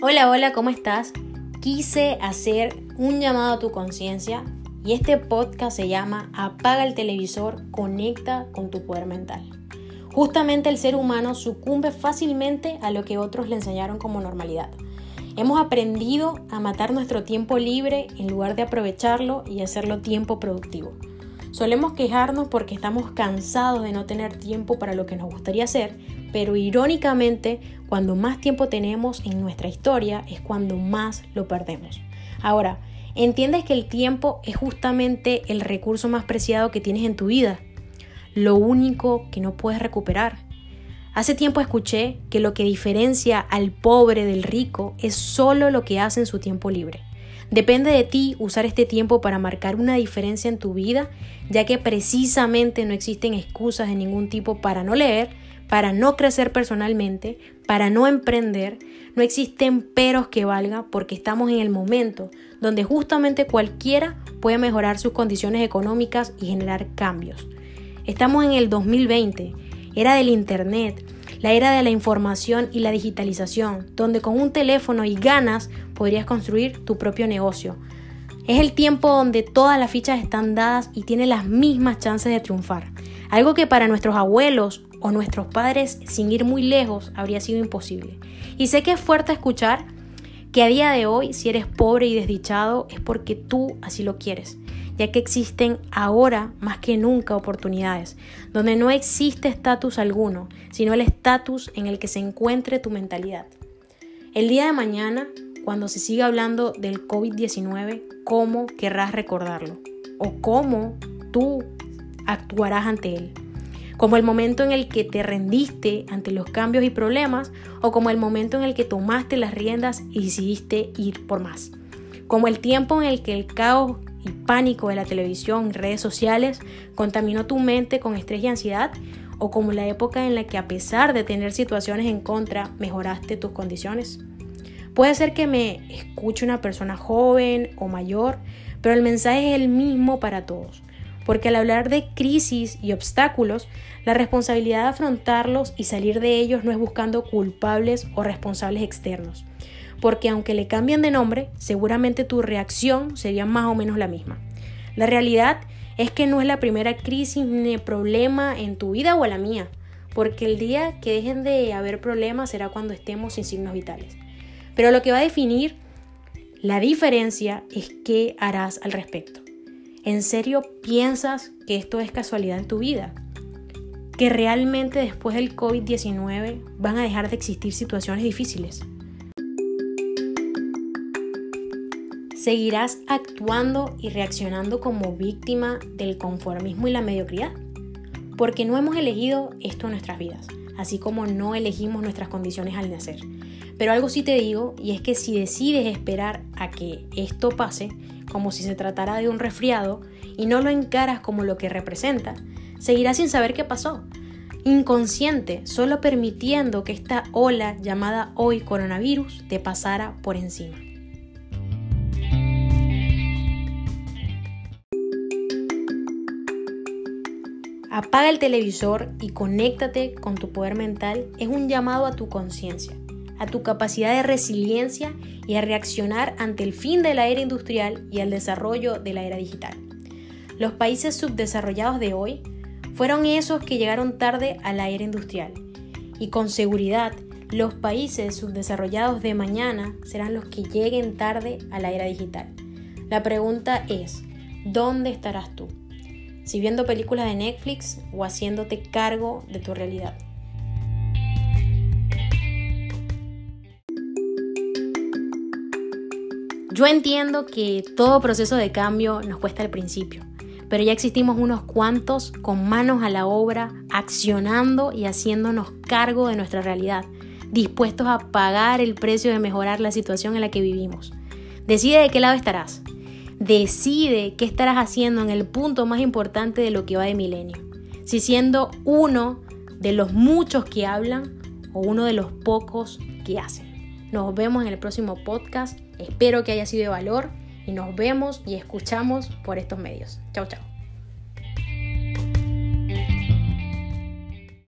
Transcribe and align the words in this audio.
Hola, 0.00 0.30
hola, 0.30 0.52
¿cómo 0.52 0.70
estás? 0.70 1.12
Quise 1.60 2.18
hacer 2.20 2.84
un 2.98 3.20
llamado 3.20 3.54
a 3.54 3.58
tu 3.58 3.72
conciencia 3.72 4.44
y 4.84 4.92
este 4.92 5.16
podcast 5.16 5.76
se 5.76 5.88
llama 5.88 6.30
Apaga 6.34 6.84
el 6.86 6.94
televisor, 6.94 7.68
conecta 7.72 8.46
con 8.52 8.70
tu 8.70 8.86
poder 8.86 9.06
mental. 9.06 9.50
Justamente 10.14 10.68
el 10.68 10.78
ser 10.78 10.94
humano 10.94 11.34
sucumbe 11.34 11.90
fácilmente 11.90 12.78
a 12.80 12.92
lo 12.92 13.04
que 13.04 13.18
otros 13.18 13.48
le 13.48 13.56
enseñaron 13.56 13.98
como 13.98 14.20
normalidad. 14.20 14.70
Hemos 15.36 15.60
aprendido 15.60 16.36
a 16.48 16.60
matar 16.60 16.92
nuestro 16.92 17.24
tiempo 17.24 17.58
libre 17.58 18.06
en 18.16 18.28
lugar 18.28 18.54
de 18.54 18.62
aprovecharlo 18.62 19.42
y 19.48 19.62
hacerlo 19.62 19.98
tiempo 19.98 20.38
productivo. 20.38 20.92
Solemos 21.58 21.94
quejarnos 21.94 22.46
porque 22.46 22.76
estamos 22.76 23.10
cansados 23.10 23.82
de 23.82 23.90
no 23.90 24.06
tener 24.06 24.36
tiempo 24.36 24.78
para 24.78 24.94
lo 24.94 25.06
que 25.06 25.16
nos 25.16 25.28
gustaría 25.28 25.64
hacer, 25.64 25.98
pero 26.32 26.54
irónicamente, 26.54 27.58
cuando 27.88 28.14
más 28.14 28.40
tiempo 28.40 28.68
tenemos 28.68 29.26
en 29.26 29.40
nuestra 29.40 29.66
historia 29.66 30.22
es 30.28 30.40
cuando 30.40 30.76
más 30.76 31.24
lo 31.34 31.48
perdemos. 31.48 32.00
Ahora, 32.42 32.78
entiendes 33.16 33.64
que 33.64 33.72
el 33.72 33.86
tiempo 33.86 34.40
es 34.44 34.54
justamente 34.54 35.42
el 35.48 35.60
recurso 35.60 36.08
más 36.08 36.24
preciado 36.24 36.70
que 36.70 36.80
tienes 36.80 37.02
en 37.02 37.16
tu 37.16 37.26
vida, 37.26 37.58
lo 38.36 38.54
único 38.54 39.26
que 39.32 39.40
no 39.40 39.56
puedes 39.56 39.82
recuperar. 39.82 40.38
Hace 41.12 41.34
tiempo 41.34 41.60
escuché 41.60 42.20
que 42.30 42.38
lo 42.38 42.54
que 42.54 42.62
diferencia 42.62 43.40
al 43.40 43.72
pobre 43.72 44.24
del 44.24 44.44
rico 44.44 44.94
es 44.98 45.16
solo 45.16 45.72
lo 45.72 45.84
que 45.84 45.98
hace 45.98 46.20
en 46.20 46.26
su 46.26 46.38
tiempo 46.38 46.70
libre. 46.70 47.07
Depende 47.50 47.90
de 47.90 48.04
ti 48.04 48.36
usar 48.38 48.66
este 48.66 48.84
tiempo 48.84 49.20
para 49.20 49.38
marcar 49.38 49.76
una 49.76 49.94
diferencia 49.94 50.48
en 50.48 50.58
tu 50.58 50.74
vida, 50.74 51.10
ya 51.48 51.64
que 51.64 51.78
precisamente 51.78 52.84
no 52.84 52.92
existen 52.92 53.32
excusas 53.32 53.88
de 53.88 53.94
ningún 53.94 54.28
tipo 54.28 54.60
para 54.60 54.84
no 54.84 54.94
leer, 54.94 55.30
para 55.68 55.92
no 55.92 56.16
crecer 56.16 56.52
personalmente, 56.52 57.38
para 57.66 57.90
no 57.90 58.06
emprender, 58.06 58.78
no 59.14 59.22
existen 59.22 59.82
peros 59.82 60.28
que 60.28 60.44
valga 60.44 60.86
porque 60.90 61.14
estamos 61.14 61.50
en 61.50 61.60
el 61.60 61.70
momento 61.70 62.30
donde 62.60 62.84
justamente 62.84 63.46
cualquiera 63.46 64.18
puede 64.40 64.58
mejorar 64.58 64.98
sus 64.98 65.12
condiciones 65.12 65.62
económicas 65.62 66.32
y 66.40 66.46
generar 66.46 66.86
cambios. 66.94 67.46
Estamos 68.04 68.44
en 68.44 68.52
el 68.52 68.70
2020, 68.70 69.54
era 70.00 70.14
del 70.14 70.28
Internet, 70.28 71.04
la 71.40 71.52
era 71.52 71.72
de 71.72 71.82
la 71.82 71.90
información 71.90 72.68
y 72.72 72.80
la 72.80 72.90
digitalización, 72.90 73.86
donde 73.94 74.20
con 74.20 74.40
un 74.40 74.52
teléfono 74.52 75.04
y 75.04 75.14
ganas 75.14 75.70
podrías 75.94 76.24
construir 76.24 76.84
tu 76.84 76.98
propio 76.98 77.26
negocio. 77.26 77.76
Es 78.46 78.60
el 78.60 78.72
tiempo 78.72 79.08
donde 79.08 79.42
todas 79.42 79.78
las 79.78 79.90
fichas 79.90 80.22
están 80.22 80.54
dadas 80.54 80.90
y 80.94 81.02
tiene 81.02 81.26
las 81.26 81.44
mismas 81.44 81.98
chances 81.98 82.32
de 82.32 82.40
triunfar. 82.40 82.90
Algo 83.30 83.54
que 83.54 83.66
para 83.66 83.88
nuestros 83.88 84.16
abuelos 84.16 84.84
o 85.00 85.10
nuestros 85.10 85.46
padres, 85.46 86.00
sin 86.06 86.32
ir 86.32 86.44
muy 86.44 86.62
lejos, 86.62 87.12
habría 87.14 87.40
sido 87.40 87.58
imposible. 87.58 88.18
Y 88.56 88.68
sé 88.68 88.82
que 88.82 88.92
es 88.92 89.00
fuerte 89.00 89.32
escuchar 89.32 89.84
que 90.58 90.64
a 90.64 90.66
día 90.66 90.90
de 90.90 91.06
hoy, 91.06 91.34
si 91.34 91.48
eres 91.48 91.66
pobre 91.66 92.08
y 92.08 92.16
desdichado, 92.16 92.88
es 92.90 92.98
porque 92.98 93.36
tú 93.36 93.76
así 93.80 94.02
lo 94.02 94.18
quieres, 94.18 94.58
ya 94.96 95.12
que 95.12 95.20
existen 95.20 95.78
ahora 95.92 96.52
más 96.58 96.78
que 96.78 96.96
nunca 96.96 97.36
oportunidades, 97.36 98.16
donde 98.52 98.74
no 98.74 98.90
existe 98.90 99.46
estatus 99.46 100.00
alguno, 100.00 100.48
sino 100.72 100.94
el 100.94 101.00
estatus 101.00 101.70
en 101.76 101.86
el 101.86 102.00
que 102.00 102.08
se 102.08 102.18
encuentre 102.18 102.80
tu 102.80 102.90
mentalidad. 102.90 103.46
El 104.34 104.48
día 104.48 104.66
de 104.66 104.72
mañana, 104.72 105.28
cuando 105.64 105.86
se 105.86 106.00
siga 106.00 106.26
hablando 106.26 106.72
del 106.72 107.06
COVID-19, 107.06 108.02
¿cómo 108.24 108.66
querrás 108.66 109.12
recordarlo? 109.12 109.78
¿O 110.18 110.40
cómo 110.40 110.96
tú 111.30 111.62
actuarás 112.26 112.84
ante 112.84 113.14
él? 113.14 113.32
Como 113.98 114.16
el 114.16 114.22
momento 114.22 114.62
en 114.62 114.70
el 114.72 114.88
que 114.88 115.04
te 115.04 115.22
rendiste 115.22 116.06
ante 116.08 116.30
los 116.30 116.46
cambios 116.46 116.84
y 116.84 116.90
problemas 116.90 117.52
o 117.82 117.90
como 117.90 118.10
el 118.10 118.16
momento 118.16 118.56
en 118.56 118.62
el 118.62 118.72
que 118.72 118.84
tomaste 118.84 119.36
las 119.36 119.52
riendas 119.52 120.04
y 120.10 120.24
decidiste 120.24 120.92
ir 120.96 121.26
por 121.26 121.40
más. 121.40 121.72
Como 122.28 122.46
el 122.46 122.60
tiempo 122.60 123.02
en 123.02 123.08
el 123.08 123.22
que 123.22 123.34
el 123.34 123.46
caos 123.46 123.96
y 124.24 124.30
pánico 124.30 124.88
de 124.88 124.94
la 124.94 125.04
televisión 125.04 125.68
y 125.68 125.72
redes 125.72 126.00
sociales 126.00 126.60
contaminó 126.94 127.46
tu 127.46 127.58
mente 127.58 127.98
con 127.98 128.14
estrés 128.14 128.42
y 128.42 128.46
ansiedad 128.46 128.92
o 129.38 129.50
como 129.50 129.72
la 129.72 129.88
época 129.88 130.26
en 130.26 130.36
la 130.36 130.44
que 130.44 130.58
a 130.58 130.68
pesar 130.68 131.12
de 131.12 131.24
tener 131.24 131.52
situaciones 131.52 132.06
en 132.06 132.20
contra 132.20 132.70
mejoraste 132.78 133.36
tus 133.36 133.50
condiciones. 133.50 134.20
Puede 134.94 135.14
ser 135.16 135.34
que 135.34 135.48
me 135.48 135.92
escuche 135.92 136.44
una 136.44 136.60
persona 136.60 136.96
joven 136.96 137.70
o 137.76 137.88
mayor, 137.88 138.38
pero 138.80 138.94
el 138.94 139.02
mensaje 139.02 139.50
es 139.50 139.60
el 139.60 139.68
mismo 139.68 140.20
para 140.20 140.46
todos 140.46 140.84
porque 141.28 141.48
al 141.48 141.56
hablar 141.56 141.90
de 141.90 142.06
crisis 142.14 142.78
y 142.80 142.92
obstáculos, 142.92 143.68
la 144.06 144.14
responsabilidad 144.14 144.84
de 144.84 144.88
afrontarlos 144.88 145.74
y 145.76 145.84
salir 145.84 146.20
de 146.20 146.36
ellos 146.36 146.64
no 146.64 146.72
es 146.72 146.78
buscando 146.78 147.22
culpables 147.22 148.06
o 148.14 148.22
responsables 148.22 148.82
externos, 148.82 149.44
porque 150.00 150.30
aunque 150.30 150.54
le 150.54 150.68
cambien 150.68 151.02
de 151.02 151.10
nombre, 151.10 151.50
seguramente 151.58 152.24
tu 152.24 152.40
reacción 152.40 153.18
sería 153.18 153.44
más 153.44 153.66
o 153.66 153.74
menos 153.74 153.98
la 153.98 154.08
misma. 154.08 154.38
La 154.96 155.04
realidad 155.04 155.60
es 155.98 156.10
que 156.10 156.26
no 156.26 156.40
es 156.40 156.46
la 156.46 156.60
primera 156.60 156.96
crisis 156.96 157.44
ni 157.44 157.76
problema 157.76 158.58
en 158.58 158.76
tu 158.76 158.92
vida 158.92 159.14
o 159.14 159.22
en 159.22 159.30
la 159.30 159.36
mía, 159.36 159.68
porque 160.14 160.46
el 160.46 160.58
día 160.58 160.98
que 161.02 161.12
dejen 161.12 161.44
de 161.44 161.74
haber 161.74 162.00
problemas 162.00 162.48
será 162.48 162.70
cuando 162.70 162.94
estemos 162.94 163.34
sin 163.34 163.44
signos 163.44 163.74
vitales. 163.74 164.16
Pero 164.74 164.92
lo 164.92 165.02
que 165.02 165.12
va 165.12 165.18
a 165.18 165.24
definir 165.24 165.76
la 166.62 166.80
diferencia 166.80 167.64
es 167.70 167.90
qué 168.02 168.34
harás 168.38 168.80
al 168.82 168.92
respecto. 168.92 169.47
¿En 170.04 170.22
serio 170.22 170.62
piensas 170.80 171.52
que 171.66 171.76
esto 171.76 171.98
es 171.98 172.12
casualidad 172.12 172.58
en 172.58 172.68
tu 172.68 172.78
vida? 172.78 173.14
¿Que 174.16 174.28
realmente 174.28 175.00
después 175.00 175.34
del 175.34 175.56
COVID-19 175.56 176.62
van 176.78 176.98
a 176.98 177.02
dejar 177.02 177.28
de 177.28 177.36
existir 177.36 177.72
situaciones 177.72 178.22
difíciles? 178.22 178.80
¿Seguirás 182.36 182.98
actuando 183.08 183.96
y 183.98 184.10
reaccionando 184.10 184.80
como 184.80 185.16
víctima 185.16 185.80
del 185.96 186.16
conformismo 186.16 186.86
y 186.86 186.92
la 186.92 187.02
mediocridad? 187.02 187.52
Porque 188.36 188.64
no 188.64 188.78
hemos 188.78 188.96
elegido 188.96 189.50
esto 189.60 189.88
en 189.88 189.92
nuestras 189.92 190.18
vidas, 190.18 190.46
así 190.78 190.98
como 190.98 191.26
no 191.26 191.54
elegimos 191.54 192.02
nuestras 192.02 192.28
condiciones 192.28 192.76
al 192.76 192.90
nacer. 192.90 193.20
Pero 193.76 193.92
algo 193.92 194.08
sí 194.08 194.22
te 194.22 194.36
digo, 194.36 194.74
y 194.82 194.92
es 194.92 195.02
que 195.02 195.14
si 195.14 195.38
decides 195.38 195.86
esperar 195.86 196.42
a 196.56 196.70
que 196.70 197.04
esto 197.14 197.50
pase, 197.50 197.90
como 198.30 198.50
si 198.50 198.62
se 198.62 198.74
tratara 198.74 199.16
de 199.16 199.28
un 199.28 199.38
resfriado, 199.38 200.00
y 200.36 200.46
no 200.46 200.62
lo 200.62 200.70
encaras 200.70 201.20
como 201.20 201.44
lo 201.44 201.58
que 201.58 201.68
representa, 201.68 202.34
seguirás 202.78 203.18
sin 203.18 203.28
saber 203.28 203.54
qué 203.54 203.64
pasó. 203.64 204.04
Inconsciente, 204.64 205.66
solo 205.66 206.00
permitiendo 206.00 206.84
que 206.84 206.92
esta 206.92 207.24
ola 207.32 207.76
llamada 207.80 208.32
hoy 208.34 208.60
coronavirus 208.60 209.44
te 209.48 209.60
pasara 209.60 210.16
por 210.22 210.36
encima. 210.36 210.76
Apaga 217.98 218.30
el 218.30 218.38
televisor 218.38 219.10
y 219.20 219.30
conéctate 219.30 220.14
con 220.14 220.36
tu 220.36 220.52
poder 220.52 220.76
mental 220.76 221.26
es 221.40 221.48
un 221.48 221.68
llamado 221.68 222.06
a 222.06 222.14
tu 222.14 222.28
conciencia 222.28 222.94
a 223.40 223.46
tu 223.46 223.64
capacidad 223.64 224.14
de 224.14 224.22
resiliencia 224.22 225.16
y 225.48 225.56
a 225.56 225.62
reaccionar 225.62 226.36
ante 226.38 226.62
el 226.62 226.74
fin 226.74 227.02
de 227.02 227.14
la 227.14 227.26
era 227.26 227.40
industrial 227.40 228.06
y 228.12 228.20
el 228.20 228.30
desarrollo 228.30 229.00
de 229.00 229.14
la 229.14 229.24
era 229.24 229.36
digital. 229.36 229.76
Los 230.60 230.74
países 230.74 231.16
subdesarrollados 231.16 231.98
de 231.98 232.14
hoy 232.14 232.40
fueron 232.94 233.26
esos 233.26 233.64
que 233.64 233.78
llegaron 233.78 234.16
tarde 234.16 234.58
a 234.62 234.72
la 234.72 234.90
era 234.90 235.02
industrial 235.02 235.52
y 236.20 236.28
con 236.28 236.50
seguridad 236.50 237.14
los 237.50 237.74
países 237.74 238.36
subdesarrollados 238.36 239.22
de 239.22 239.34
mañana 239.34 239.96
serán 240.04 240.34
los 240.34 240.44
que 240.44 240.62
lleguen 240.62 241.16
tarde 241.16 241.58
a 241.72 241.80
la 241.80 241.90
era 241.90 242.04
digital. 242.04 242.54
La 243.10 243.24
pregunta 243.24 243.84
es, 243.88 244.22
¿dónde 244.64 245.10
estarás 245.10 245.56
tú? 245.56 245.66
Si 246.48 246.60
viendo 246.60 246.86
películas 246.86 247.26
de 247.26 247.34
Netflix 247.34 248.00
o 248.10 248.24
haciéndote 248.24 248.80
cargo 248.80 249.44
de 249.52 249.58
tu 249.58 249.74
realidad. 249.74 250.16
Yo 256.72 256.86
entiendo 256.86 257.44
que 257.44 257.84
todo 257.98 258.22
proceso 258.22 258.56
de 258.56 258.72
cambio 258.72 259.20
nos 259.20 259.40
cuesta 259.40 259.62
al 259.62 259.68
principio, 259.68 260.24
pero 260.70 260.82
ya 260.82 260.92
existimos 260.92 261.36
unos 261.38 261.64
cuantos 261.64 262.32
con 262.40 262.66
manos 262.66 263.02
a 263.02 263.10
la 263.10 263.26
obra, 263.26 263.74
accionando 263.90 264.90
y 264.90 265.04
haciéndonos 265.04 265.72
cargo 265.86 266.28
de 266.28 266.36
nuestra 266.36 266.62
realidad, 266.62 267.04
dispuestos 267.50 268.06
a 268.06 268.20
pagar 268.30 268.80
el 268.80 268.94
precio 268.94 269.30
de 269.30 269.38
mejorar 269.38 269.80
la 269.80 269.92
situación 269.92 270.34
en 270.34 270.40
la 270.40 270.50
que 270.50 270.62
vivimos. 270.62 271.12
Decide 271.66 271.98
de 271.98 272.08
qué 272.08 272.20
lado 272.20 272.36
estarás. 272.36 272.80
Decide 273.38 274.34
qué 274.36 274.44
estarás 274.44 274.76
haciendo 274.76 275.22
en 275.22 275.30
el 275.30 275.46
punto 275.46 275.86
más 275.86 276.00
importante 276.00 276.60
de 276.60 276.70
lo 276.70 276.86
que 276.86 276.96
va 276.96 277.04
de 277.04 277.14
milenio. 277.14 277.56
Si 278.04 278.20
siendo 278.20 278.70
uno 278.84 279.40
de 279.78 279.92
los 279.92 280.12
muchos 280.12 280.64
que 280.64 280.86
hablan 280.86 281.38
o 281.72 281.80
uno 281.80 282.04
de 282.04 282.12
los 282.12 282.32
pocos 282.32 282.98
que 283.24 283.38
hacen. 283.38 284.08
Nos 284.12 284.34
vemos 284.34 284.62
en 284.62 284.68
el 284.68 284.78
próximo 284.78 285.16
podcast. 285.22 285.78
Espero 285.98 286.42
que 286.44 286.52
haya 286.52 286.66
sido 286.66 286.82
de 286.82 286.88
valor 286.88 287.30
y 287.66 287.72
nos 287.72 287.94
vemos 287.94 288.42
y 288.46 288.54
escuchamos 288.54 289.28
por 289.44 289.58
estos 289.58 289.78
medios. 289.78 290.20
Chao, 290.32 290.46
chao. 290.46 290.67